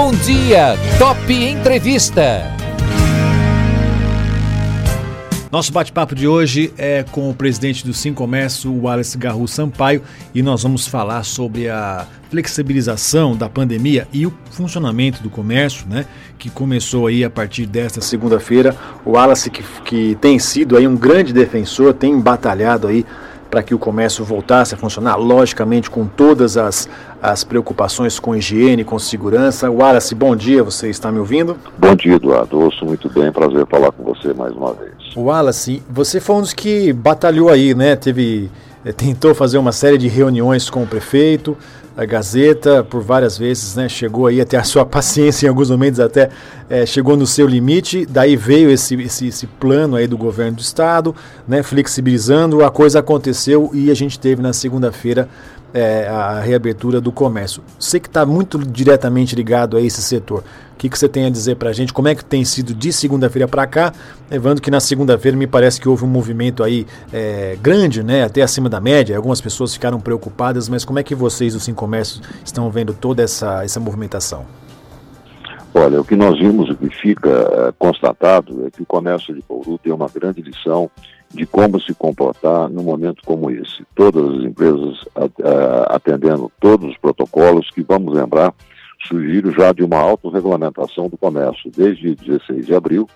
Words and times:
Bom 0.00 0.12
dia, 0.12 0.76
Top 0.96 1.32
Entrevista. 1.34 2.44
Nosso 5.50 5.72
bate-papo 5.72 6.14
de 6.14 6.28
hoje 6.28 6.72
é 6.78 7.02
com 7.10 7.28
o 7.28 7.34
presidente 7.34 7.84
do 7.84 7.92
Sim 7.92 8.14
Comércio, 8.14 8.72
Wallace 8.72 9.18
Garru 9.18 9.48
Sampaio, 9.48 10.00
e 10.32 10.40
nós 10.40 10.62
vamos 10.62 10.86
falar 10.86 11.24
sobre 11.24 11.68
a 11.68 12.06
flexibilização 12.30 13.36
da 13.36 13.48
pandemia 13.48 14.06
e 14.12 14.24
o 14.24 14.32
funcionamento 14.52 15.20
do 15.20 15.28
comércio, 15.28 15.84
né, 15.88 16.06
que 16.38 16.48
começou 16.48 17.08
aí 17.08 17.24
a 17.24 17.30
partir 17.30 17.66
desta 17.66 18.00
segunda-feira. 18.00 18.76
O 19.04 19.14
Wallace 19.14 19.50
que, 19.50 19.64
que 19.84 20.16
tem 20.20 20.38
sido 20.38 20.76
aí 20.76 20.86
um 20.86 20.96
grande 20.96 21.32
defensor, 21.32 21.92
tem 21.92 22.20
batalhado 22.20 22.86
aí 22.86 23.04
para 23.50 23.62
que 23.62 23.74
o 23.74 23.78
comércio 23.78 24.24
voltasse 24.24 24.74
a 24.74 24.78
funcionar, 24.78 25.16
logicamente 25.16 25.90
com 25.90 26.06
todas 26.06 26.56
as, 26.56 26.88
as 27.22 27.44
preocupações 27.44 28.18
com 28.18 28.34
higiene, 28.34 28.84
com 28.84 28.98
segurança. 28.98 29.70
Wallace, 29.70 30.14
bom 30.14 30.36
dia, 30.36 30.62
você 30.62 30.88
está 30.88 31.10
me 31.10 31.18
ouvindo? 31.18 31.56
Bom 31.78 31.94
dia, 31.94 32.14
Eduardo. 32.14 32.60
Ouço 32.60 32.84
muito 32.84 33.08
bem, 33.08 33.32
prazer 33.32 33.66
falar 33.66 33.92
com 33.92 34.04
você 34.04 34.32
mais 34.34 34.52
uma 34.52 34.72
vez. 34.72 34.92
Wallace, 35.16 35.82
você 35.88 36.20
foi 36.20 36.36
um 36.36 36.40
dos 36.42 36.52
que 36.52 36.92
batalhou 36.92 37.48
aí, 37.48 37.74
né? 37.74 37.96
Teve, 37.96 38.50
tentou 38.96 39.34
fazer 39.34 39.58
uma 39.58 39.72
série 39.72 39.98
de 39.98 40.08
reuniões 40.08 40.70
com 40.70 40.82
o 40.82 40.86
prefeito, 40.86 41.56
a 41.98 42.04
Gazeta 42.04 42.84
por 42.84 43.02
várias 43.02 43.36
vezes, 43.36 43.74
né? 43.74 43.88
Chegou 43.88 44.28
aí 44.28 44.40
até 44.40 44.56
a 44.56 44.62
sua 44.62 44.86
paciência 44.86 45.46
em 45.46 45.48
alguns 45.48 45.68
momentos 45.68 45.98
até 45.98 46.30
é, 46.70 46.86
chegou 46.86 47.16
no 47.16 47.26
seu 47.26 47.44
limite. 47.44 48.06
Daí 48.06 48.36
veio 48.36 48.70
esse, 48.70 48.94
esse, 49.02 49.26
esse, 49.26 49.46
plano 49.48 49.96
aí 49.96 50.06
do 50.06 50.16
governo 50.16 50.58
do 50.58 50.62
estado, 50.62 51.12
né? 51.46 51.60
Flexibilizando, 51.60 52.64
a 52.64 52.70
coisa 52.70 53.00
aconteceu 53.00 53.70
e 53.74 53.90
a 53.90 53.94
gente 53.94 54.16
teve 54.16 54.40
na 54.40 54.52
segunda-feira 54.52 55.28
é, 55.72 56.08
a 56.08 56.40
reabertura 56.40 57.00
do 57.00 57.12
comércio. 57.12 57.62
Você 57.78 58.00
que 58.00 58.08
está 58.08 58.24
muito 58.24 58.58
diretamente 58.58 59.34
ligado 59.34 59.76
a 59.76 59.80
esse 59.80 60.02
setor, 60.02 60.42
o 60.72 60.76
que, 60.78 60.88
que 60.88 60.98
você 60.98 61.08
tem 61.08 61.26
a 61.26 61.30
dizer 61.30 61.56
para 61.56 61.70
a 61.70 61.72
gente? 61.72 61.92
Como 61.92 62.08
é 62.08 62.14
que 62.14 62.24
tem 62.24 62.44
sido 62.44 62.72
de 62.72 62.92
segunda-feira 62.92 63.48
para 63.48 63.66
cá? 63.66 63.92
Levando 64.30 64.60
que 64.60 64.70
na 64.70 64.80
segunda-feira 64.80 65.36
me 65.36 65.46
parece 65.46 65.80
que 65.80 65.88
houve 65.88 66.04
um 66.04 66.08
movimento 66.08 66.62
aí 66.62 66.86
é, 67.12 67.58
grande, 67.60 68.02
né, 68.02 68.24
até 68.24 68.42
acima 68.42 68.68
da 68.68 68.80
média. 68.80 69.16
Algumas 69.16 69.40
pessoas 69.40 69.74
ficaram 69.74 70.00
preocupadas, 70.00 70.68
mas 70.68 70.84
como 70.84 70.98
é 70.98 71.02
que 71.02 71.14
vocês 71.14 71.54
do 71.54 71.60
Sim 71.60 71.74
Comércio 71.74 72.22
estão 72.44 72.70
vendo 72.70 72.94
toda 72.94 73.22
essa, 73.22 73.64
essa 73.64 73.80
movimentação? 73.80 74.46
Olha, 75.74 76.00
o 76.00 76.04
que 76.04 76.16
nós 76.16 76.38
vimos, 76.38 76.70
o 76.70 76.76
que 76.76 76.88
fica 76.90 77.28
é, 77.28 77.72
constatado 77.78 78.66
é 78.66 78.70
que 78.70 78.82
o 78.82 78.86
comércio 78.86 79.34
de 79.34 79.42
Bauru 79.48 79.78
tem 79.78 79.92
uma 79.92 80.08
grande 80.08 80.40
lição 80.42 80.90
de 81.32 81.46
como 81.46 81.80
se 81.80 81.94
comportar 81.94 82.68
num 82.68 82.82
momento 82.82 83.22
como 83.24 83.50
esse. 83.50 83.84
Todas 83.94 84.38
as 84.38 84.44
empresas 84.44 85.04
atendendo 85.88 86.50
todos 86.60 86.90
os 86.90 86.96
protocolos 86.98 87.70
que, 87.70 87.82
vamos 87.82 88.14
lembrar, 88.14 88.54
surgiram 89.06 89.52
já 89.52 89.72
de 89.72 89.84
uma 89.84 89.98
autorregulamentação 89.98 91.08
do 91.08 91.16
comércio. 91.16 91.70
Desde 91.76 92.14
16 92.14 92.66
de 92.66 92.74
abril, 92.74 93.08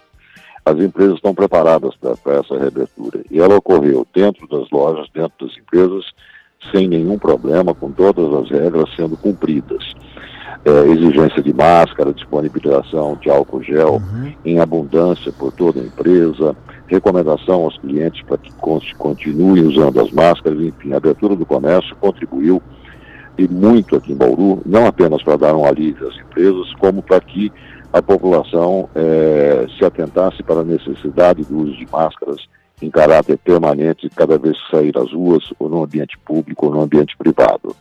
as 0.65 0.79
empresas 0.79 1.17
estão 1.17 1.35
preparadas 1.35 1.95
para 1.97 2.35
essa 2.35 2.57
reabertura. 2.59 3.25
E 3.31 3.41
ela 3.41 3.57
ocorreu 3.57 4.07
dentro 4.15 4.47
das 4.47 4.71
lojas, 4.71 5.09
dentro 5.13 5.47
das 5.47 5.57
empresas, 5.59 6.05
sem 6.71 6.87
nenhum 6.87 7.19
problema, 7.19 7.75
com 7.75 7.91
todas 7.91 8.33
as 8.33 8.51
regras 8.51 8.89
sendo 8.95 9.17
cumpridas. 9.17 9.93
É, 10.65 10.71
exigência 10.93 11.43
de 11.43 11.53
máscara, 11.53 12.13
disponibilização 12.13 13.19
de 13.21 13.29
álcool 13.29 13.65
gel 13.65 13.95
uhum. 13.95 14.33
em 14.45 14.61
abundância 14.61 15.33
por 15.33 15.51
toda 15.51 15.81
a 15.81 15.85
empresa, 15.85 16.55
recomendação 16.87 17.65
aos 17.65 17.77
clientes 17.79 18.23
para 18.23 18.39
que 18.39 18.53
continuem 18.97 19.67
usando 19.67 20.01
as 20.01 20.13
máscaras, 20.13 20.61
enfim, 20.61 20.93
a 20.93 20.99
abertura 20.99 21.35
do 21.35 21.45
comércio 21.45 21.97
contribuiu 21.97 22.63
e 23.37 23.49
muito 23.49 23.97
aqui 23.97 24.13
em 24.13 24.17
Bauru, 24.17 24.63
não 24.65 24.87
apenas 24.87 25.23
para 25.23 25.37
dar 25.37 25.57
um 25.57 25.65
alívio 25.65 26.07
às 26.07 26.17
empresas, 26.17 26.73
como 26.75 27.03
para 27.03 27.21
que 27.21 27.51
a 27.93 28.01
população 28.01 28.89
é, 28.95 29.67
se 29.77 29.85
atentasse 29.85 30.43
para 30.43 30.61
a 30.61 30.65
necessidade 30.65 31.43
do 31.43 31.59
uso 31.59 31.77
de 31.77 31.87
máscaras 31.91 32.47
em 32.81 32.91
caráter 32.91 33.39
permanente 33.39 34.09
cada 34.11 34.39
vez 34.39 34.57
que 34.57 34.77
sair 34.77 34.97
às 34.97 35.13
ruas, 35.13 35.42
ou 35.59 35.69
no 35.69 35.85
ambiente 35.85 36.19
público, 36.19 36.67
ou 36.67 36.73
no 36.73 36.83
ambiente 36.83 37.17
privado. 37.17 37.75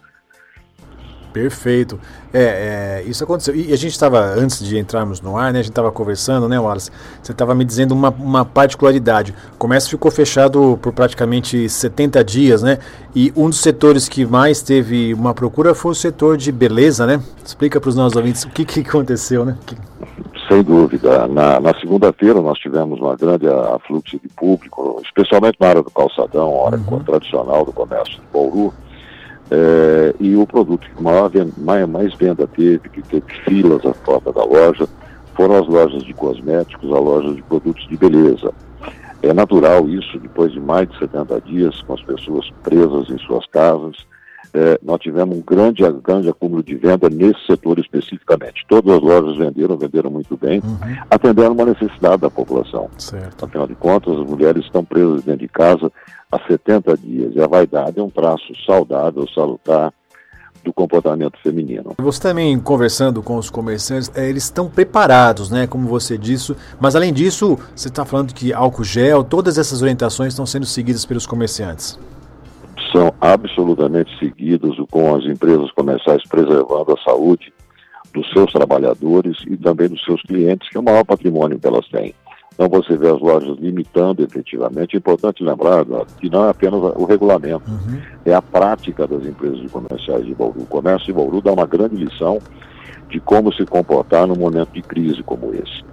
Perfeito. 1.33 1.99
É, 2.33 3.01
é, 3.03 3.03
isso 3.09 3.23
aconteceu. 3.23 3.55
E 3.55 3.73
a 3.73 3.77
gente 3.77 3.91
estava, 3.91 4.19
antes 4.19 4.59
de 4.65 4.77
entrarmos 4.77 5.21
no 5.21 5.37
ar, 5.37 5.51
né, 5.53 5.59
a 5.59 5.61
gente 5.61 5.71
estava 5.71 5.91
conversando, 5.91 6.47
né, 6.47 6.59
Wallace? 6.59 6.91
Você 7.21 7.31
estava 7.31 7.55
me 7.55 7.63
dizendo 7.63 7.93
uma, 7.93 8.09
uma 8.09 8.45
particularidade. 8.45 9.33
O 9.53 9.57
comércio 9.57 9.89
ficou 9.89 10.11
fechado 10.11 10.77
por 10.81 10.93
praticamente 10.93 11.67
70 11.67 12.23
dias, 12.23 12.61
né? 12.61 12.79
E 13.15 13.31
um 13.35 13.49
dos 13.49 13.59
setores 13.59 14.07
que 14.07 14.25
mais 14.25 14.61
teve 14.61 15.13
uma 15.13 15.33
procura 15.33 15.73
foi 15.73 15.91
o 15.91 15.95
setor 15.95 16.37
de 16.37 16.51
beleza, 16.51 17.05
né? 17.05 17.21
Explica 17.43 17.79
para 17.79 17.89
os 17.89 17.95
nossos 17.95 18.15
ouvintes 18.15 18.43
o 18.43 18.49
que, 18.49 18.65
que 18.65 18.81
aconteceu, 18.81 19.45
né? 19.45 19.57
Sem 20.47 20.63
dúvida. 20.63 21.27
Na, 21.27 21.59
na 21.59 21.73
segunda-feira 21.79 22.41
nós 22.41 22.57
tivemos 22.59 22.99
uma 22.99 23.15
grande 23.15 23.47
afluxo 23.47 24.19
de 24.19 24.27
público, 24.29 25.01
especialmente 25.03 25.57
na 25.59 25.67
área 25.67 25.81
do 25.81 25.91
calçadão, 25.91 26.43
a 26.43 26.63
hora 26.63 26.77
uhum. 26.77 26.99
tradicional 26.99 27.65
do 27.65 27.71
comércio 27.71 28.15
de 28.15 28.21
Bauru 28.33 28.73
é, 29.51 30.15
e 30.17 30.35
o 30.37 30.47
produto 30.47 30.87
que 30.95 31.03
maior, 31.03 31.29
mais, 31.57 31.87
mais 31.87 32.13
venda 32.15 32.47
teve, 32.47 32.87
que 32.89 33.01
teve 33.01 33.25
filas 33.43 33.85
à 33.85 33.93
porta 33.93 34.31
da 34.31 34.45
loja, 34.45 34.87
foram 35.35 35.57
as 35.57 35.67
lojas 35.67 36.03
de 36.03 36.13
cosméticos, 36.13 36.91
as 36.91 37.03
lojas 37.03 37.35
de 37.35 37.41
produtos 37.43 37.85
de 37.89 37.97
beleza. 37.97 38.53
É 39.21 39.33
natural 39.33 39.87
isso, 39.89 40.17
depois 40.19 40.51
de 40.53 40.59
mais 40.59 40.89
de 40.89 40.97
70 40.97 41.41
dias, 41.41 41.81
com 41.81 41.93
as 41.93 42.01
pessoas 42.01 42.49
presas 42.63 43.09
em 43.09 43.17
suas 43.19 43.45
casas, 43.47 43.97
é, 44.53 44.79
nós 44.83 44.99
tivemos 44.99 45.37
um 45.37 45.41
grande, 45.41 45.83
grande 46.03 46.29
acúmulo 46.29 46.61
de 46.61 46.75
venda 46.75 47.09
nesse 47.09 47.45
setor 47.45 47.79
especificamente. 47.79 48.65
Todas 48.67 48.95
as 48.95 49.01
lojas 49.01 49.37
venderam, 49.37 49.77
venderam 49.77 50.11
muito 50.11 50.35
bem, 50.37 50.61
uhum. 50.63 50.77
atendendo 51.09 51.53
uma 51.53 51.65
necessidade 51.65 52.21
da 52.21 52.29
população. 52.29 52.89
Certo. 52.97 53.45
Afinal 53.45 53.67
de 53.67 53.75
contas, 53.75 54.17
as 54.17 54.25
mulheres 54.25 54.65
estão 54.65 54.83
presas 54.83 55.23
dentro 55.23 55.41
de 55.41 55.47
casa 55.47 55.91
há 56.31 56.39
70 56.47 56.97
dias. 56.97 57.33
E 57.35 57.41
a 57.41 57.47
vaidade 57.47 57.99
é 57.99 58.03
um 58.03 58.09
traço 58.09 58.53
saudável, 58.65 59.25
salutar 59.33 59.93
do 60.63 60.71
comportamento 60.71 61.39
feminino. 61.41 61.95
Você 61.97 62.21
também 62.21 62.59
conversando 62.59 63.23
com 63.23 63.35
os 63.37 63.49
comerciantes, 63.49 64.11
é, 64.13 64.29
eles 64.29 64.43
estão 64.43 64.69
preparados, 64.69 65.49
né? 65.49 65.65
Como 65.65 65.87
você 65.87 66.17
disse, 66.17 66.55
mas 66.79 66.95
além 66.95 67.11
disso, 67.11 67.57
você 67.75 67.87
está 67.87 68.05
falando 68.05 68.31
que 68.31 68.53
álcool 68.53 68.83
gel, 68.83 69.23
todas 69.23 69.57
essas 69.57 69.81
orientações 69.81 70.33
estão 70.33 70.45
sendo 70.45 70.67
seguidas 70.67 71.03
pelos 71.03 71.25
comerciantes 71.25 71.97
são 72.91 73.13
absolutamente 73.21 74.17
seguidas 74.19 74.75
com 74.89 75.15
as 75.15 75.25
empresas 75.25 75.71
comerciais 75.71 76.23
preservando 76.27 76.93
a 76.93 77.03
saúde 77.03 77.53
dos 78.13 78.29
seus 78.31 78.51
trabalhadores 78.51 79.37
e 79.47 79.55
também 79.57 79.87
dos 79.87 80.03
seus 80.03 80.21
clientes, 80.23 80.69
que 80.69 80.77
é 80.77 80.79
o 80.79 80.83
maior 80.83 81.03
patrimônio 81.03 81.59
que 81.59 81.67
elas 81.67 81.87
têm. 81.87 82.13
Então 82.53 82.67
você 82.67 82.97
vê 82.97 83.09
as 83.09 83.19
lojas 83.19 83.57
limitando 83.57 84.21
efetivamente. 84.21 84.95
É 84.95 84.99
importante 84.99 85.43
lembrar 85.43 85.85
que 86.19 86.29
não 86.29 86.45
é 86.45 86.49
apenas 86.49 86.81
o 86.95 87.05
regulamento, 87.05 87.69
uhum. 87.69 87.99
é 88.25 88.33
a 88.33 88.41
prática 88.41 89.07
das 89.07 89.25
empresas 89.25 89.71
comerciais 89.71 90.25
de 90.25 90.35
Bauru. 90.35 90.61
O 90.61 90.65
comércio 90.65 91.07
de 91.07 91.13
Bauru 91.13 91.41
dá 91.41 91.53
uma 91.53 91.65
grande 91.65 91.95
lição 91.95 92.39
de 93.09 93.19
como 93.19 93.53
se 93.53 93.65
comportar 93.65 94.27
num 94.27 94.35
momento 94.35 94.71
de 94.73 94.81
crise 94.81 95.23
como 95.23 95.53
esse. 95.53 95.90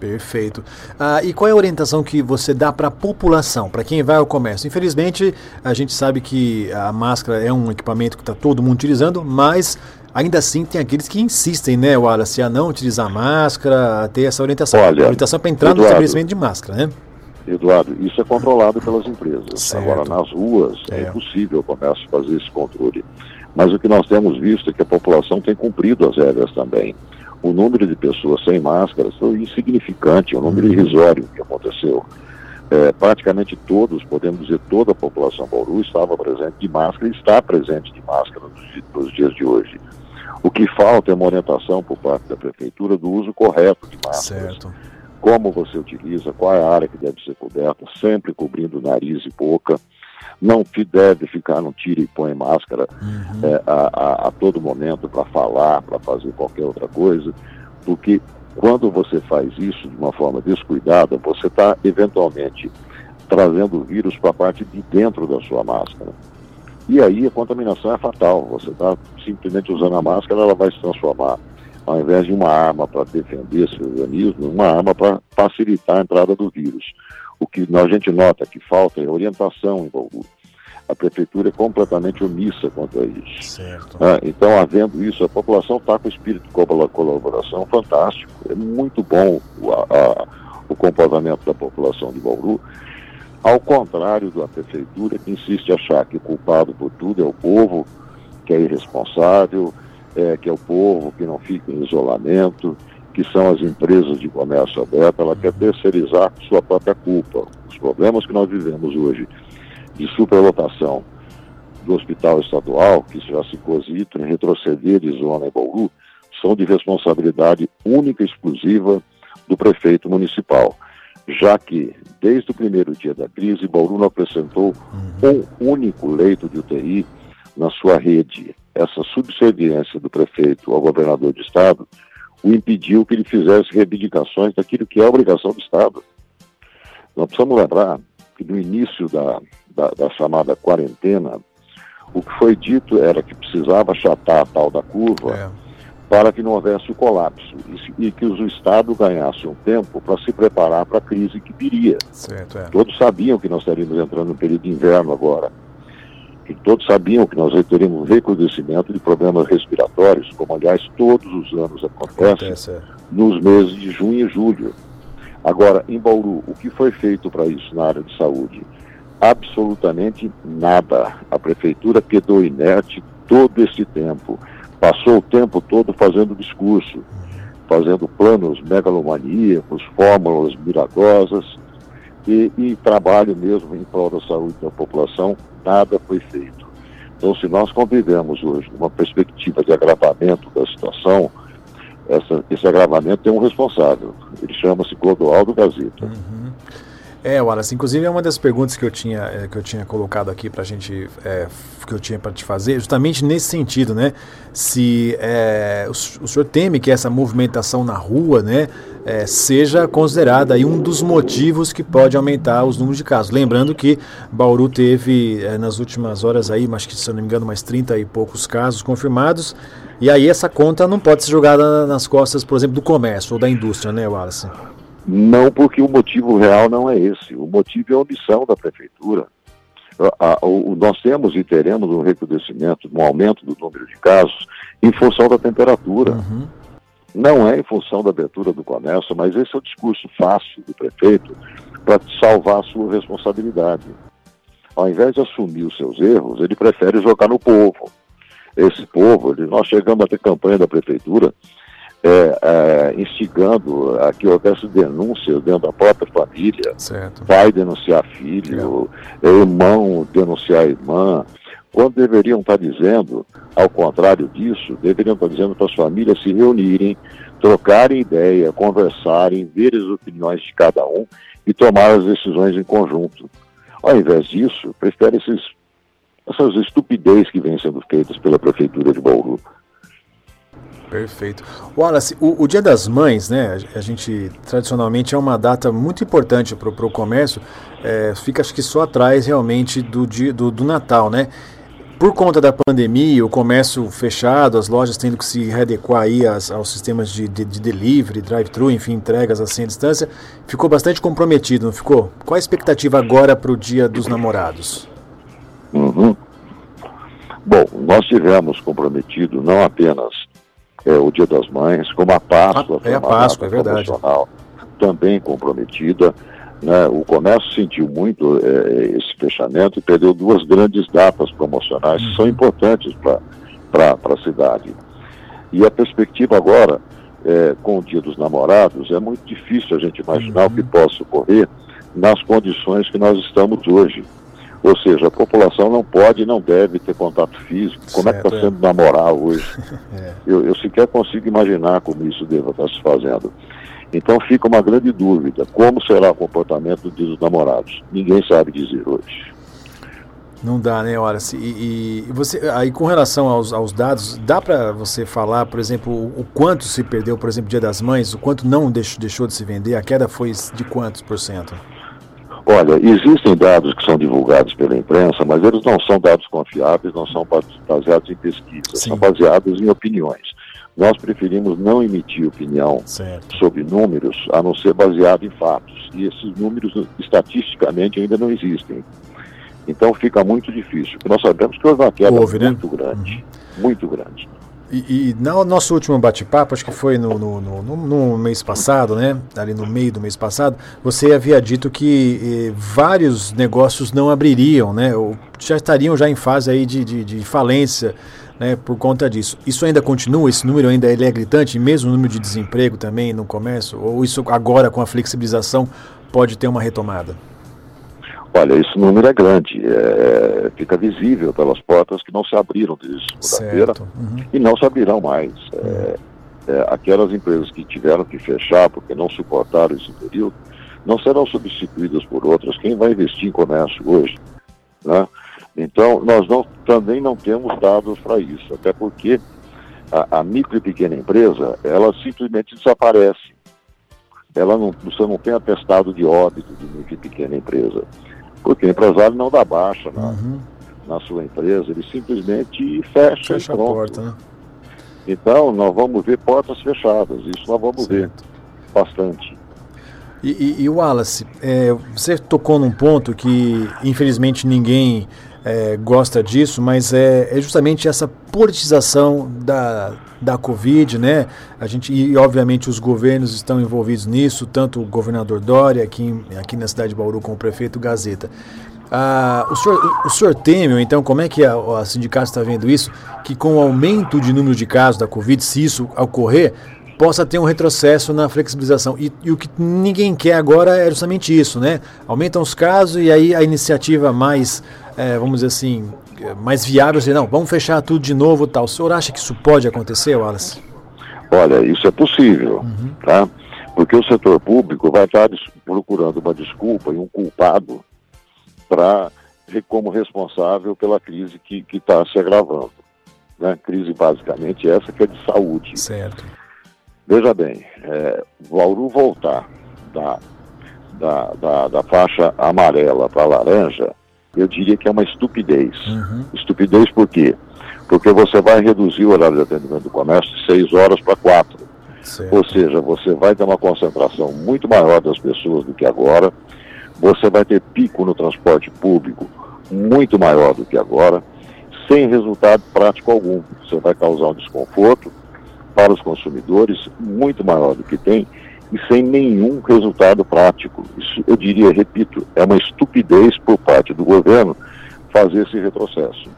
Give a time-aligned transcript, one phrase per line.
[0.00, 0.64] Perfeito.
[0.98, 4.16] Ah, e qual é a orientação que você dá para a população, para quem vai
[4.16, 4.66] ao comércio?
[4.66, 9.22] Infelizmente, a gente sabe que a máscara é um equipamento que está todo mundo utilizando,
[9.22, 9.78] mas
[10.14, 14.42] ainda assim tem aqueles que insistem, né, Wallace, a não utilizar máscara, a ter essa
[14.42, 14.80] orientação.
[14.80, 16.92] Olha, a orientação para entrar Eduardo, no estabelecimento de máscara, né?
[17.46, 19.60] Eduardo, isso é controlado pelas empresas.
[19.60, 19.82] Certo.
[19.82, 21.02] Agora, nas ruas, é.
[21.02, 23.04] é impossível o comércio fazer esse controle.
[23.54, 26.94] Mas o que nós temos visto é que a população tem cumprido as regras também
[27.42, 30.72] o número de pessoas sem máscaras foi insignificante, é um número uhum.
[30.72, 32.04] irrisório que aconteceu.
[32.70, 37.42] É, praticamente todos, podemos dizer, toda a população Bauru estava presente de máscara e está
[37.42, 39.80] presente de máscara nos, nos dias de hoje.
[40.42, 44.54] O que falta é uma orientação por parte da prefeitura do uso correto de máscaras.
[44.54, 44.72] Certo.
[45.20, 49.30] Como você utiliza, qual é a área que deve ser coberta, sempre cobrindo nariz e
[49.36, 49.78] boca
[50.40, 53.48] não deve ficar no tira e põe máscara uhum.
[53.48, 57.32] é, a, a, a, todo momento para falar, para fazer qualquer outra coisa,
[57.84, 58.20] porque
[58.56, 62.70] quando você faz isso de uma forma descuidada, você está eventualmente
[63.28, 66.10] trazendo o vírus para a parte de dentro da sua máscara.
[66.88, 68.46] E aí a contaminação é fatal.
[68.50, 71.38] Você está simplesmente usando a máscara, ela vai se transformar
[71.86, 76.34] ao invés de uma arma para defender esse organismo, uma arma para facilitar a entrada
[76.36, 76.92] do vírus.
[77.38, 80.24] O que a gente nota que falta é orientação em Bauru.
[80.88, 83.62] A prefeitura é completamente omissa quanto a isso.
[84.00, 88.32] Ah, então, havendo isso, a população está com espírito de colaboração fantástico.
[88.50, 89.40] É muito bom
[89.70, 90.28] a, a,
[90.68, 92.60] o comportamento da população de Bauru.
[93.42, 97.32] Ao contrário da prefeitura, que insiste em achar que o culpado por tudo é o
[97.32, 97.86] povo,
[98.44, 99.72] que é irresponsável,
[100.20, 102.76] é, que é o povo que não fica em isolamento,
[103.12, 107.46] que são as empresas de comércio aberto, ela quer terceirizar sua própria culpa.
[107.68, 109.28] Os problemas que nós vivemos hoje
[109.96, 111.04] de superlotação
[111.84, 115.90] do hospital estadual, que já se cogita em retroceder de zona em Bauru,
[116.40, 119.02] são de responsabilidade única e exclusiva
[119.48, 120.76] do prefeito municipal,
[121.28, 124.74] já que, desde o primeiro dia da crise, Bauru não apresentou
[125.22, 125.44] uhum.
[125.60, 127.06] um único leito de UTI
[127.56, 128.54] na sua rede.
[128.80, 131.86] Essa subserviência do prefeito ao governador de estado
[132.42, 136.02] o impediu que ele fizesse reivindicações daquilo que é obrigação do Estado.
[137.14, 138.00] Nós precisamos lembrar
[138.36, 141.38] que no início da, da, da chamada quarentena,
[142.14, 145.50] o que foi dito era que precisava achatar a tal da curva é.
[146.08, 147.54] para que não houvesse o colapso
[147.98, 151.52] e, e que o Estado ganhasse um tempo para se preparar para a crise que
[151.52, 151.98] viria.
[152.10, 152.62] Certo, é.
[152.70, 155.52] Todos sabiam que nós estaríamos entrando no período de inverno agora
[156.54, 161.84] todos sabiam que nós teríamos um recrudescimento de problemas respiratórios, como aliás todos os anos
[161.84, 162.80] acontece, acontece é.
[163.12, 164.74] nos meses de junho e julho.
[165.44, 168.62] Agora, em Bauru, o que foi feito para isso na área de saúde?
[169.20, 171.14] Absolutamente nada.
[171.30, 174.38] A prefeitura quedou inerte todo esse tempo.
[174.78, 177.04] Passou o tempo todo fazendo discurso,
[177.68, 181.58] fazendo planos megalomaníacos, fórmulas milagrosas
[182.26, 186.68] e, e trabalho mesmo em prol da saúde da população nada foi feito.
[187.16, 191.30] Então, se nós convivemos hoje numa perspectiva de agravamento da situação,
[192.08, 194.14] essa, esse agravamento tem um responsável.
[194.42, 196.06] Ele chama-se Clodoaldo Gazeta.
[196.06, 196.50] Uhum.
[197.22, 200.30] É, Wallace, inclusive é uma das perguntas que eu tinha, é, que eu tinha colocado
[200.30, 201.46] aqui para a gente, é,
[201.86, 204.14] que eu tinha para te fazer, justamente nesse sentido, né?
[204.54, 208.68] Se é, o, o, senhor teme que essa movimentação na rua, né,
[209.04, 213.30] é, seja considerada aí um dos motivos que pode aumentar os números de casos.
[213.30, 213.98] Lembrando que
[214.30, 217.62] Bauru teve é, nas últimas horas aí, acho que se eu não me engano, mais
[217.62, 219.54] 30 e poucos casos confirmados,
[220.00, 223.38] e aí essa conta não pode ser jogada nas costas, por exemplo, do comércio ou
[223.38, 224.48] da indústria, né, Wallace?
[225.06, 227.34] Não porque o motivo real não é esse.
[227.34, 229.26] O motivo é a omissão da prefeitura.
[230.42, 234.46] o, nós temos e teremos um recrudescimento, um aumento do número de casos
[234.82, 236.12] em função da temperatura.
[236.12, 236.46] Uhum.
[237.14, 240.74] Não é em função da abertura do comércio, mas esse é o discurso fácil do
[240.74, 241.36] prefeito
[241.84, 243.86] para salvar a sua responsabilidade.
[244.76, 247.90] Ao invés de assumir os seus erros, ele prefere jogar no povo.
[248.56, 251.34] Esse povo, ele, nós chegamos a ter campanha da prefeitura
[252.02, 257.24] é, é, instigando a que houvesse denúncias dentro da própria família, certo.
[257.24, 258.88] pai denunciar filho,
[259.22, 259.26] é.
[259.26, 261.24] irmão denunciar irmã,
[261.72, 263.24] quando deveriam estar dizendo,
[263.54, 266.96] ao contrário disso, deveriam estar dizendo para as famílias se reunirem,
[267.40, 271.06] trocarem ideia, conversarem, ver as opiniões de cada um
[271.46, 273.30] e tomar as decisões em conjunto.
[273.82, 275.40] Ao invés disso, prefere esses,
[276.28, 279.40] essas estupidez que vêm sendo feitas pela Prefeitura de Bauru.
[280.90, 281.44] Perfeito.
[281.76, 283.58] Wallace, o, o, Dia das Mães, né?
[283.76, 287.40] A gente tradicionalmente é uma data muito importante para o comércio.
[287.84, 291.28] É, fica acho que só atrás realmente do dia do, do, Natal, né?
[292.00, 296.70] Por conta da pandemia, o comércio fechado, as lojas tendo que se readequar aí aos
[296.70, 300.08] sistemas de, de, de delivery, drive-thru, enfim, entregas assim à distância,
[300.46, 302.10] ficou bastante comprometido, não ficou?
[302.24, 304.88] Qual a expectativa agora para o Dia dos Namorados?
[305.74, 306.16] Uhum.
[307.44, 310.26] Bom, nós tivemos comprometido não apenas
[310.86, 313.92] é, o Dia das Mães, como a Páscoa, ah, é a Páscoa, é verdade.
[314.78, 316.14] também comprometida.
[316.62, 316.86] Né?
[316.88, 322.24] O comércio sentiu muito é, esse fechamento e perdeu duas grandes datas promocionais que são
[322.24, 322.30] uhum.
[322.30, 322.94] importantes
[323.72, 324.74] para a cidade.
[325.52, 326.80] E a perspectiva agora,
[327.24, 330.46] é, com o Dia dos Namorados, é muito difícil a gente imaginar uhum.
[330.46, 331.48] o que possa ocorrer
[331.94, 334.04] nas condições que nós estamos hoje.
[334.62, 337.82] Ou seja, a população não pode e não deve ter contato físico.
[337.92, 338.72] Como certo, é que está sendo é.
[338.72, 339.46] namorar hoje?
[339.96, 340.12] é.
[340.26, 343.32] eu, eu sequer consigo imaginar como isso deva estar se fazendo.
[343.92, 347.82] Então fica uma grande dúvida: como será o comportamento dos namorados?
[347.92, 349.30] Ninguém sabe dizer hoje.
[350.42, 351.36] Não dá, né, Horace?
[351.36, 355.92] E, e, você, aí com relação aos, aos dados, dá para você falar, por exemplo,
[355.92, 359.26] o, o, quanto se perdeu, por exemplo, Dia das Mães, o quanto não deixou, deixou
[359.26, 359.74] de se vender?
[359.74, 361.54] A queda foi de quantos por cento?
[362.46, 367.06] Olha, existem dados que são divulgados pela imprensa, mas eles não são dados confiáveis, não
[367.06, 367.26] são
[367.68, 368.88] baseados em pesquisas, Sim.
[368.88, 370.32] são baseados em opiniões.
[370.76, 373.36] Nós preferimos não emitir opinião Certo.
[373.36, 375.90] sobre números, a não ser baseado em fatos.
[375.94, 378.84] E esses números, estatisticamente, ainda não existem.
[379.68, 380.94] Então fica muito difícil.
[380.98, 382.46] Porque nós sabemos que houve uma queda Houve, né?
[382.46, 383.24] muito grande.
[383.58, 384.28] Muito grande.
[384.72, 388.40] E, e no nosso último bate-papo, acho que foi no, no, no- no- no mês
[388.40, 389.16] passado, né?
[389.36, 394.72] Ali no meio do mês passado, você havia dito que eh, vários negócios não abririam,
[394.72, 394.94] né?
[394.94, 397.96] Ou já estariam já em fase aí de, de, de falência,
[398.40, 398.56] né?
[398.56, 399.36] Por conta disso.
[399.46, 400.30] Isso ainda continua?
[400.30, 403.78] Esse número ainda ele é gritante, mesmo o número de desemprego também no comércio?
[403.78, 405.68] Ou isso agora com a flexibilização
[406.10, 407.14] pode ter uma retomada?
[408.32, 409.60] Olha, esse número é grande.
[409.64, 413.74] é, fica visível pelas portas que não se abriram desde segunda-feira.
[413.96, 414.24] Uhum.
[414.32, 415.32] e não se abrirão mais.
[415.52, 415.96] É,
[416.48, 420.34] é, aquelas empresas que tiveram que fechar porque não suportaram esse período
[420.86, 422.56] não serão substituídas por outras.
[422.58, 424.16] Quem vai investir em comércio hoje?
[424.84, 425.06] Né?
[425.62, 429.20] Então, nós não- também não temos dados para isso, até porque
[429.92, 433.34] a, a micro e pequena empresa, ela simplesmente desaparece.
[434.34, 437.82] Ela não, você não tem atestado de óbito de micro e pequena empresa,
[438.42, 440.40] porque o empresário não dá baixa na, Uhum.
[440.86, 443.74] na sua empresa, ele simplesmente fecha, Fecha e a pronto.
[443.74, 444.14] porta, né?
[445.06, 448.24] Então, nós vamos ver portas fechadas, isso nós vamos ver Certo.
[448.72, 449.36] bastante.
[450.22, 455.08] E, e, e Wallace, é, você tocou num ponto que infelizmente ninguém
[455.44, 461.26] é, gosta disso, mas é, é justamente essa politização da, da Covid, né?
[461.58, 466.56] A gente, e obviamente os governos estão envolvidos nisso, tanto o governador Dória aqui, aqui
[466.56, 468.30] na cidade de Bauru com o prefeito Gazeta.
[468.92, 472.42] Ah, o, senhor, o senhor teme, ou então, como é que a, a sindicato está
[472.42, 472.90] vendo isso?
[473.24, 476.52] Que com o aumento de número de casos da Covid, se isso ocorrer,
[477.00, 478.94] possa ter um retrocesso na flexibilização.
[478.98, 481.80] E, e o que ninguém quer agora é justamente isso, né?
[482.06, 484.62] Aumentam os casos e aí a iniciativa mais,
[485.00, 485.90] eh, vamos dizer assim,
[486.20, 488.64] eh, mais viável seria, não, vamos fechar tudo de novo tal.
[488.64, 490.62] O senhor acha que isso pode acontecer, Wallace?
[491.30, 492.62] Olha, isso é possível,
[493.04, 493.26] tá?
[493.74, 495.30] Porque o setor público vai estar
[495.64, 497.82] procurando uma desculpa e um culpado
[498.68, 499.10] para
[499.66, 502.70] como responsável pela crise que está se agravando.
[503.38, 503.58] Né?
[503.64, 505.80] Crise basicamente essa que é de saúde.
[505.80, 506.24] Certo.
[507.06, 509.48] Veja bem, é, Bauru voltar
[509.94, 510.18] da,
[510.92, 513.94] da, da, da faixa amarela para laranja,
[514.36, 515.74] eu diria que é uma estupidez.
[515.86, 516.24] Uhum.
[516.34, 517.34] Estupidez por quê?
[517.88, 521.58] Porque você vai reduzir o horário de atendimento do comércio de 6 horas para 4.
[522.02, 522.34] Certo.
[522.34, 526.32] Ou seja, você vai ter uma concentração muito maior das pessoas do que agora,
[526.98, 529.28] você vai ter pico no transporte público
[529.70, 531.22] muito maior do que agora,
[531.88, 533.42] sem resultado prático algum.
[533.64, 535.12] Você vai causar um desconforto
[535.74, 538.26] para os consumidores muito maior do que tem
[538.72, 540.84] e sem nenhum resultado prático.
[540.96, 544.56] Isso, eu diria, repito, é uma estupidez por parte do governo
[545.12, 546.28] fazer esse retrocesso.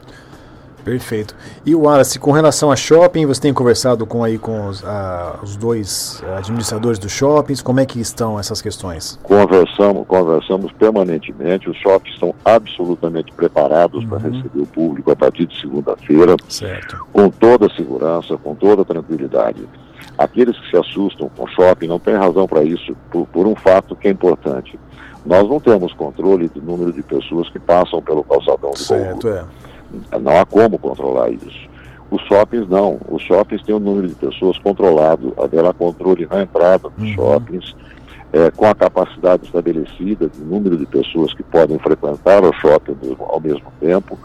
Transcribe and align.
Perfeito. 0.83 1.33
E 1.65 1.73
o 1.73 1.83
Wallace, 1.83 2.19
com 2.19 2.31
relação 2.33 2.69
a 2.69 2.75
shopping, 2.75 3.25
você 3.25 3.39
tem 3.39 3.53
conversado 3.53 4.05
com 4.05 4.21
aí 4.21 4.37
com 4.37 4.67
os, 4.67 4.83
ah, 4.83 5.39
os 5.41 5.55
dois 5.55 6.21
administradores 6.35 6.99
dos 6.99 7.09
shoppings, 7.13 7.61
como 7.61 7.79
é 7.79 7.85
que 7.85 8.01
estão 8.01 8.37
essas 8.37 8.61
questões? 8.61 9.17
Conversamos, 9.23 10.05
conversamos 10.05 10.73
permanentemente, 10.73 11.69
os 11.69 11.77
shoppings 11.77 12.15
estão 12.15 12.35
absolutamente 12.43 13.31
preparados 13.31 14.03
para 14.03 14.17
Uhum. 14.17 14.31
receber 14.33 14.59
o 14.61 14.65
público 14.67 15.09
a 15.11 15.15
partir 15.15 15.45
de 15.45 15.57
segunda-feira, 15.61 16.35
Certo. 16.49 17.05
com 17.13 17.29
toda 17.29 17.67
a 17.67 17.69
segurança, 17.69 18.37
com 18.37 18.53
toda 18.53 18.81
a 18.81 18.85
tranquilidade. 18.85 19.65
Aqueles 20.17 20.57
que 20.59 20.69
se 20.69 20.77
assustam 20.77 21.29
com 21.35 21.47
shopping 21.47 21.87
não 21.87 21.99
têm 21.99 22.15
razão 22.15 22.47
para 22.47 22.63
isso, 22.63 22.95
por, 23.11 23.25
por 23.27 23.47
um 23.47 23.55
fato 23.55 23.95
que 23.95 24.07
é 24.07 24.11
importante. 24.11 24.79
Nós 25.25 25.47
não 25.47 25.59
temos 25.59 25.93
controle 25.93 26.47
do 26.49 26.61
número 26.61 26.91
de 26.91 27.01
pessoas 27.01 27.49
que 27.49 27.57
passam 27.59 28.01
pelo 28.01 28.23
calçadão 28.23 28.71
do 28.71 28.77
Certo, 28.77 29.27
é. 29.27 29.43
não 30.19 30.37
há 30.39 30.45
como 30.45 30.77
controlar 30.77 31.29
isso. 31.31 31.71
Os 32.11 32.21
shoppings 32.23 32.69
não. 32.69 32.99
Os 33.09 33.23
shoppings 33.23 33.63
têm 33.63 33.73
um 33.73 33.79
número 33.79 34.07
de 34.07 34.13
pessoas 34.15 34.57
controlado. 34.59 35.33
Haverá 35.37 35.73
controle 35.73 36.27
na 36.29 36.43
entrada 36.43 36.89
dos 36.89 37.07
Uhum. 37.09 37.13
shoppings, 37.15 37.75
é, 38.31 38.51
com 38.51 38.65
a 38.67 38.75
capacidade 38.75 39.45
estabelecida 39.45 40.27
do 40.27 40.45
número 40.45 40.77
de 40.77 40.85
pessoas 40.85 41.33
que 41.33 41.41
podem 41.41 41.79
frequentar 41.79 42.43
o 42.43 42.53
shopping 42.53 42.95
ao- 43.19 43.31
ao 43.35 43.39
mesmo 43.39 43.71
tempo. 43.79 44.19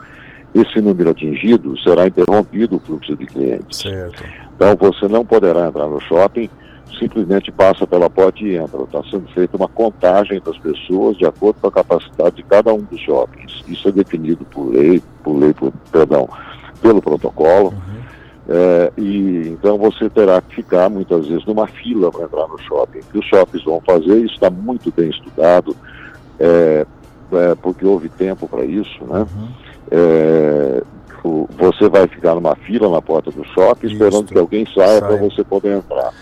Esse 0.54 0.80
número 0.80 1.10
atingido 1.10 1.78
será 1.78 2.06
interrompido 2.06 2.76
o 2.76 2.80
fluxo 2.80 3.14
de 3.16 3.24
clientes. 3.26 3.78
Certo. 3.78 4.22
Então 4.58 4.76
você 4.76 5.06
não 5.06 5.24
poderá 5.24 5.68
entrar 5.68 5.86
no 5.86 6.00
shopping, 6.00 6.50
simplesmente 6.98 7.52
passa 7.52 7.86
pela 7.86 8.10
porta 8.10 8.42
e 8.42 8.56
entra. 8.56 8.82
Está 8.82 9.04
sendo 9.04 9.28
feita 9.28 9.56
uma 9.56 9.68
contagem 9.68 10.42
das 10.44 10.58
pessoas 10.58 11.16
de 11.16 11.24
acordo 11.24 11.60
com 11.60 11.68
a 11.68 11.72
capacidade 11.72 12.36
de 12.36 12.42
cada 12.42 12.74
um 12.74 12.82
dos 12.82 13.00
shoppings. 13.00 13.62
Isso 13.68 13.88
é 13.88 13.92
definido 13.92 14.44
por 14.46 14.72
lei, 14.72 15.00
por 15.22 15.38
lei, 15.38 15.54
por, 15.54 15.72
perdão, 15.92 16.28
pelo 16.82 17.00
protocolo. 17.00 17.68
Uhum. 17.68 17.98
É, 18.48 18.92
e 18.96 19.48
então 19.48 19.78
você 19.78 20.10
terá 20.10 20.40
que 20.40 20.56
ficar 20.56 20.88
muitas 20.88 21.28
vezes 21.28 21.46
numa 21.46 21.68
fila 21.68 22.10
para 22.10 22.24
entrar 22.24 22.48
no 22.48 22.58
shopping. 22.58 22.98
O 22.98 23.04
que 23.04 23.18
os 23.18 23.26
shoppings 23.26 23.64
vão 23.64 23.80
fazer, 23.82 24.16
isso 24.24 24.34
está 24.34 24.50
muito 24.50 24.90
bem 24.90 25.10
estudado, 25.10 25.76
é, 26.40 26.84
é, 27.30 27.54
porque 27.62 27.86
houve 27.86 28.08
tempo 28.08 28.48
para 28.48 28.64
isso, 28.64 29.04
né? 29.04 29.20
Uhum. 29.20 29.48
O- 31.24 31.48
você 31.58 31.88
vai 31.88 32.06
ficar 32.06 32.34
numa 32.34 32.54
fila 32.56 32.88
na 32.88 33.02
porta 33.02 33.30
do 33.30 33.44
shopping 33.44 33.88
esperando 33.88 34.24
Isto. 34.24 34.32
que 34.32 34.38
alguém 34.38 34.66
saia 34.74 35.00
para 35.00 35.16
você 35.16 35.42
poder 35.44 35.78
entrar. 35.78 36.12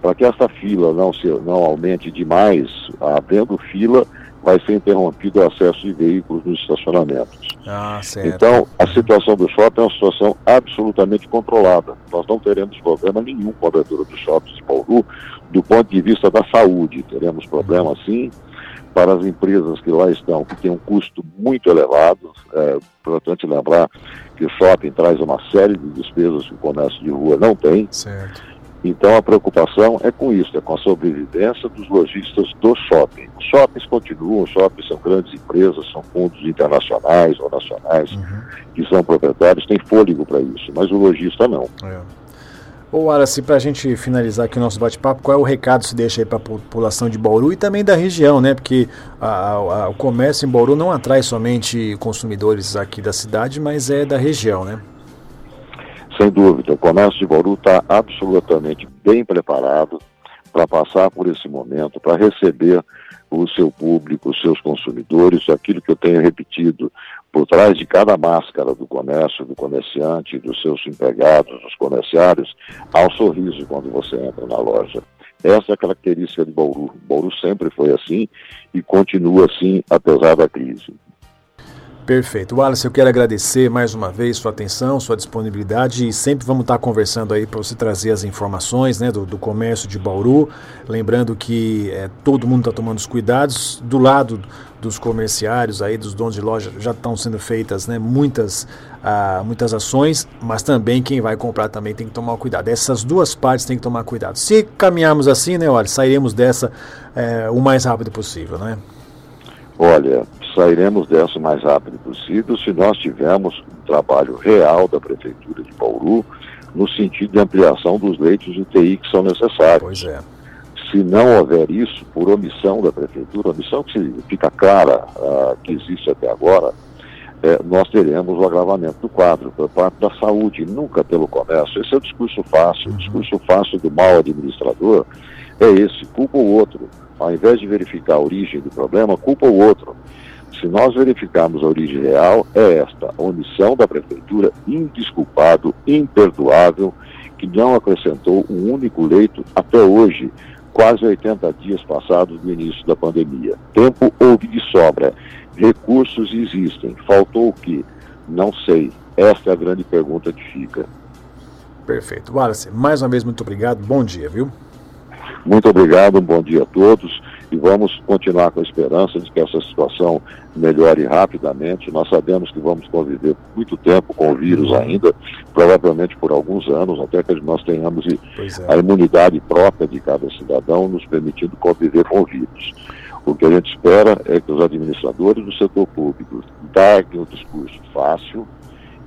Para 0.00 0.14
que 0.14 0.24
essa 0.24 0.48
fila 0.48 0.92
não, 0.92 1.12
se, 1.12 1.26
não 1.28 1.64
aumente 1.64 2.10
demais, 2.10 2.68
havendo 3.00 3.56
fila, 3.56 4.04
vai 4.42 4.60
ser 4.66 4.74
interrompido 4.74 5.40
o 5.40 5.46
acesso 5.46 5.80
de 5.80 5.92
veículos 5.92 6.44
nos 6.44 6.58
estacionamentos. 6.60 7.38
Ah. 7.66 8.00
Então, 8.24 8.66
a 8.78 8.86
situação 8.88 9.36
do 9.36 9.48
shopping 9.48 9.80
é 9.80 9.84
uma 9.84 9.92
situação 9.92 10.36
absolutamente 10.44 11.28
controlada. 11.28 11.94
Nós 12.12 12.26
não 12.26 12.38
teremos 12.38 12.78
problema 12.80 13.22
nenhum 13.22 13.52
com 13.52 13.66
a 13.66 13.68
abertura 13.68 14.04
dos 14.04 14.18
shoppings 14.18 14.56
de 14.56 14.64
Bauru 14.64 15.04
do 15.50 15.62
ponto 15.62 15.88
de 15.88 16.00
vista 16.00 16.30
da 16.30 16.42
saúde. 16.50 17.04
Teremos 17.04 17.46
problema, 17.46 17.94
sim, 18.04 18.30
para 18.94 19.14
as 19.14 19.24
empresas 19.24 19.80
que 19.80 19.90
lá 19.90 20.10
estão, 20.10 20.44
que 20.44 20.56
têm 20.56 20.70
um 20.70 20.78
custo 20.78 21.24
muito 21.38 21.68
elevado. 21.70 22.32
É 22.54 22.76
importante 23.00 23.46
lembrar 23.46 23.88
que 24.36 24.44
o 24.44 24.50
shopping 24.50 24.90
traz 24.92 25.18
uma 25.20 25.38
série 25.50 25.76
de 25.76 25.88
despesas 25.90 26.46
que 26.46 26.54
o 26.54 26.58
comércio 26.58 27.02
de 27.02 27.10
rua 27.10 27.36
não 27.36 27.54
tem. 27.56 27.88
Certo. 27.90 28.42
Então 28.84 29.16
a 29.16 29.22
preocupação 29.22 30.00
é 30.02 30.10
com 30.10 30.32
isso, 30.32 30.56
é 30.56 30.60
com 30.60 30.74
a 30.74 30.78
sobrevivência 30.78 31.68
dos 31.68 31.88
lojistas 31.88 32.50
do 32.60 32.74
shopping. 32.74 33.28
Os 33.38 33.44
shoppings 33.44 33.86
continuam, 33.86 34.42
os 34.42 34.50
shoppings 34.50 34.88
são 34.88 34.98
grandes 34.98 35.32
empresas, 35.34 35.88
são 35.92 36.02
fundos 36.02 36.40
internacionais 36.44 37.38
ou 37.38 37.48
nacionais 37.48 38.10
Uhum. 38.12 38.42
que 38.74 38.84
são 38.88 39.04
proprietários, 39.04 39.66
têm 39.66 39.78
fôlego 39.86 40.26
para 40.26 40.40
isso, 40.40 40.72
mas 40.74 40.90
o 40.90 40.96
lojista 40.96 41.46
não. 41.46 41.68
É. 41.84 42.00
Ô 42.92 43.04
Wallace, 43.04 43.40
para 43.40 43.56
a 43.56 43.58
gente 43.58 43.96
finalizar 43.96 44.44
aqui 44.44 44.58
o 44.58 44.60
nosso 44.60 44.78
bate-papo, 44.78 45.22
qual 45.22 45.38
é 45.38 45.40
o 45.40 45.42
recado 45.42 45.80
que 45.80 45.86
se 45.86 45.96
deixa 45.96 46.20
aí 46.20 46.26
para 46.26 46.36
a 46.36 46.40
população 46.40 47.08
de 47.08 47.16
Bauru 47.16 47.50
e 47.50 47.56
também 47.56 47.82
da 47.82 47.96
região, 47.96 48.38
né? 48.38 48.52
Porque 48.52 48.86
a, 49.18 49.52
a, 49.52 49.88
o 49.88 49.94
comércio 49.94 50.46
em 50.46 50.50
Bauru 50.50 50.76
não 50.76 50.92
atrai 50.92 51.22
somente 51.22 51.96
consumidores 51.98 52.76
aqui 52.76 53.00
da 53.00 53.10
cidade, 53.10 53.58
mas 53.58 53.88
é 53.88 54.04
da 54.04 54.18
região, 54.18 54.62
né? 54.62 54.78
Sem 56.18 56.30
dúvida, 56.30 56.74
o 56.74 56.76
comércio 56.76 57.18
de 57.18 57.26
Bauru 57.26 57.54
está 57.54 57.82
absolutamente 57.88 58.86
bem 59.02 59.24
preparado 59.24 59.98
para 60.52 60.68
passar 60.68 61.10
por 61.10 61.26
esse 61.26 61.48
momento, 61.48 61.98
para 61.98 62.18
receber 62.18 62.84
o 63.30 63.48
seu 63.48 63.70
público, 63.70 64.28
os 64.28 64.40
seus 64.42 64.60
consumidores, 64.60 65.48
aquilo 65.48 65.80
que 65.80 65.90
eu 65.90 65.96
tenho 65.96 66.20
repetido, 66.20 66.92
por 67.32 67.46
trás 67.46 67.76
de 67.76 67.86
cada 67.86 68.16
máscara 68.18 68.74
do 68.74 68.86
comércio, 68.86 69.46
do 69.46 69.54
comerciante, 69.54 70.38
dos 70.38 70.60
seus 70.60 70.86
empregados, 70.86 71.60
dos 71.62 71.74
comerciários, 71.76 72.54
há 72.92 73.06
um 73.06 73.10
sorriso 73.12 73.66
quando 73.66 73.90
você 73.90 74.16
entra 74.16 74.46
na 74.46 74.58
loja. 74.58 75.02
Essa 75.42 75.72
é 75.72 75.74
a 75.74 75.78
característica 75.78 76.44
de 76.44 76.52
Bauru. 76.52 76.94
Bauru 77.08 77.32
sempre 77.36 77.70
foi 77.70 77.90
assim 77.90 78.28
e 78.72 78.82
continua 78.82 79.46
assim, 79.46 79.82
apesar 79.90 80.36
da 80.36 80.48
crise. 80.48 80.94
Perfeito. 82.06 82.56
Wallace, 82.56 82.84
eu 82.84 82.90
quero 82.90 83.08
agradecer 83.08 83.70
mais 83.70 83.94
uma 83.94 84.10
vez 84.10 84.36
sua 84.36 84.50
atenção, 84.50 84.98
sua 84.98 85.16
disponibilidade 85.16 86.08
e 86.08 86.12
sempre 86.12 86.44
vamos 86.44 86.62
estar 86.62 86.76
conversando 86.78 87.32
aí 87.32 87.46
para 87.46 87.58
você 87.58 87.76
trazer 87.76 88.10
as 88.10 88.24
informações 88.24 88.98
né, 88.98 89.12
do, 89.12 89.24
do 89.24 89.38
comércio 89.38 89.88
de 89.88 90.00
Bauru. 90.00 90.48
Lembrando 90.88 91.36
que 91.36 91.92
é, 91.92 92.10
todo 92.24 92.44
mundo 92.44 92.62
está 92.62 92.72
tomando 92.72 92.98
os 92.98 93.06
cuidados. 93.06 93.80
Do 93.84 93.98
lado 93.98 94.42
dos 94.80 94.98
comerciários, 94.98 95.80
aí, 95.80 95.96
dos 95.96 96.12
donos 96.12 96.34
de 96.34 96.40
loja, 96.40 96.72
já 96.80 96.90
estão 96.90 97.16
sendo 97.16 97.38
feitas 97.38 97.86
né, 97.86 98.00
muitas, 98.00 98.66
ah, 99.00 99.40
muitas 99.44 99.72
ações, 99.72 100.26
mas 100.42 100.60
também 100.60 101.00
quem 101.00 101.20
vai 101.20 101.36
comprar 101.36 101.68
também 101.68 101.94
tem 101.94 102.08
que 102.08 102.12
tomar 102.12 102.36
cuidado. 102.36 102.66
Essas 102.66 103.04
duas 103.04 103.32
partes 103.32 103.64
tem 103.64 103.76
que 103.76 103.82
tomar 103.82 104.02
cuidado. 104.02 104.36
Se 104.36 104.64
caminharmos 104.76 105.28
assim, 105.28 105.56
né, 105.56 105.70
olha, 105.70 105.86
sairemos 105.86 106.34
dessa 106.34 106.72
é, 107.14 107.48
o 107.48 107.60
mais 107.60 107.84
rápido 107.84 108.10
possível, 108.10 108.58
né? 108.58 108.76
Olha, 109.78 110.24
sairemos 110.54 111.08
dessa 111.08 111.38
o 111.38 111.42
mais 111.42 111.62
rápido 111.62 111.98
possível 111.98 112.56
se 112.58 112.72
nós 112.72 112.98
tivermos 112.98 113.58
um 113.60 113.86
trabalho 113.86 114.36
real 114.36 114.86
da 114.86 115.00
Prefeitura 115.00 115.62
de 115.62 115.72
Bauru 115.72 116.24
no 116.74 116.88
sentido 116.88 117.32
de 117.32 117.38
ampliação 117.38 117.98
dos 117.98 118.18
leitos 118.18 118.52
de 118.54 118.62
UTI 118.62 118.96
que 118.96 119.10
são 119.10 119.22
necessários. 119.22 120.02
Pois 120.02 120.04
é. 120.04 120.20
Se 120.90 121.02
não 121.02 121.38
houver 121.38 121.70
isso, 121.70 122.04
por 122.12 122.28
omissão 122.28 122.82
da 122.82 122.92
Prefeitura, 122.92 123.50
omissão 123.50 123.82
que 123.82 124.14
fica 124.28 124.50
clara 124.50 125.06
uh, 125.16 125.56
que 125.64 125.72
existe 125.72 126.10
até 126.10 126.30
agora, 126.30 126.72
é, 127.42 127.58
nós 127.64 127.88
teremos 127.88 128.38
o 128.38 128.46
agravamento 128.46 128.96
do 129.00 129.08
quadro 129.08 129.50
por 129.50 129.68
parte 129.68 129.98
da 129.98 130.10
saúde, 130.20 130.64
nunca 130.64 131.02
pelo 131.02 131.26
comércio. 131.26 131.82
Esse 131.82 131.92
é 131.92 131.96
o 131.96 132.00
discurso 132.00 132.42
fácil. 132.44 132.90
O 132.92 132.96
discurso 132.96 133.38
fácil 133.46 133.80
do 133.80 133.90
mal 133.90 134.18
administrador 134.18 135.04
é 135.58 135.70
esse, 135.70 136.04
culpa 136.06 136.38
o 136.38 136.52
outro. 136.52 136.88
Ao 137.22 137.32
invés 137.32 137.60
de 137.60 137.68
verificar 137.68 138.14
a 138.14 138.20
origem 138.20 138.60
do 138.60 138.68
problema, 138.68 139.16
culpa 139.16 139.46
o 139.46 139.56
outro. 139.56 139.94
Se 140.58 140.66
nós 140.66 140.92
verificarmos 140.92 141.62
a 141.62 141.66
origem 141.68 142.02
real, 142.02 142.44
é 142.52 142.78
esta: 142.78 143.14
a 143.16 143.22
omissão 143.22 143.76
da 143.76 143.86
prefeitura, 143.86 144.50
indisculpável, 144.66 145.72
imperdoável, 145.86 146.92
que 147.38 147.46
não 147.46 147.76
acrescentou 147.76 148.44
um 148.50 148.72
único 148.72 149.06
leito 149.06 149.44
até 149.54 149.78
hoje, 149.78 150.32
quase 150.72 151.04
80 151.04 151.52
dias 151.60 151.80
passados 151.84 152.40
do 152.40 152.52
início 152.52 152.84
da 152.86 152.96
pandemia. 152.96 153.54
Tempo 153.72 154.12
houve 154.18 154.48
de 154.48 154.60
sobra, 154.72 155.14
recursos 155.56 156.34
existem, 156.34 156.96
faltou 157.06 157.50
o 157.50 157.52
quê? 157.52 157.84
Não 158.28 158.52
sei. 158.52 158.90
Esta 159.16 159.50
é 159.50 159.52
a 159.52 159.56
grande 159.56 159.84
pergunta 159.84 160.32
que 160.32 160.42
fica. 160.50 160.86
Perfeito. 161.86 162.32
Wallace, 162.32 162.68
mais 162.70 163.00
uma 163.00 163.08
vez, 163.08 163.22
muito 163.22 163.42
obrigado. 163.42 163.78
Bom 163.86 164.02
dia, 164.02 164.28
viu? 164.28 164.50
Muito 165.44 165.68
obrigado, 165.68 166.18
um 166.18 166.22
bom 166.22 166.42
dia 166.42 166.62
a 166.62 166.66
todos 166.66 167.20
e 167.52 167.56
vamos 167.56 168.00
continuar 168.06 168.50
com 168.50 168.60
a 168.60 168.62
esperança 168.62 169.20
de 169.20 169.30
que 169.30 169.38
essa 169.38 169.60
situação 169.60 170.22
melhore 170.56 171.04
rapidamente. 171.04 171.90
Nós 171.90 172.08
sabemos 172.08 172.50
que 172.50 172.58
vamos 172.58 172.88
conviver 172.88 173.36
muito 173.54 173.76
tempo 173.76 174.14
com 174.14 174.32
o 174.32 174.34
vírus 174.34 174.72
ainda, 174.72 175.14
provavelmente 175.52 176.16
por 176.16 176.32
alguns 176.32 176.66
anos, 176.68 176.98
até 177.00 177.22
que 177.22 177.34
nós 177.42 177.62
tenhamos 177.62 178.06
é. 178.06 178.72
a 178.72 178.76
imunidade 178.76 179.38
própria 179.40 179.86
de 179.86 180.00
cada 180.00 180.30
cidadão, 180.30 180.88
nos 180.88 181.04
permitindo 181.04 181.54
conviver 181.56 182.04
com 182.04 182.22
o 182.22 182.24
vírus. 182.24 182.72
O 183.26 183.34
que 183.34 183.44
a 183.44 183.50
gente 183.50 183.70
espera 183.70 184.20
é 184.24 184.40
que 184.40 184.50
os 184.50 184.62
administradores 184.62 185.44
do 185.44 185.52
setor 185.52 185.86
público 185.88 186.42
darem 186.72 187.20
o 187.20 187.26
discurso 187.26 187.78
fácil 187.92 188.48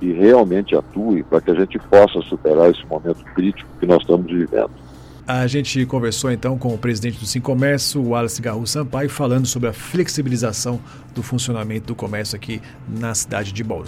e 0.00 0.12
realmente 0.12 0.76
atuem 0.76 1.22
para 1.24 1.40
que 1.40 1.50
a 1.50 1.54
gente 1.54 1.78
possa 1.78 2.20
superar 2.22 2.70
esse 2.70 2.84
momento 2.86 3.24
crítico 3.34 3.68
que 3.80 3.86
nós 3.86 4.02
estamos 4.02 4.26
vivendo. 4.26 4.85
A 5.28 5.44
gente 5.48 5.84
conversou 5.86 6.30
então 6.30 6.56
com 6.56 6.72
o 6.72 6.78
presidente 6.78 7.18
do 7.18 7.42
Comércio, 7.42 8.00
Wallace 8.00 8.40
Garru 8.40 8.64
Sampaio, 8.64 9.10
falando 9.10 9.44
sobre 9.44 9.68
a 9.68 9.72
flexibilização 9.72 10.80
do 11.12 11.20
funcionamento 11.20 11.88
do 11.88 11.96
comércio 11.96 12.36
aqui 12.36 12.62
na 12.88 13.12
cidade 13.12 13.50
de 13.50 13.64
Bauru. 13.64 13.84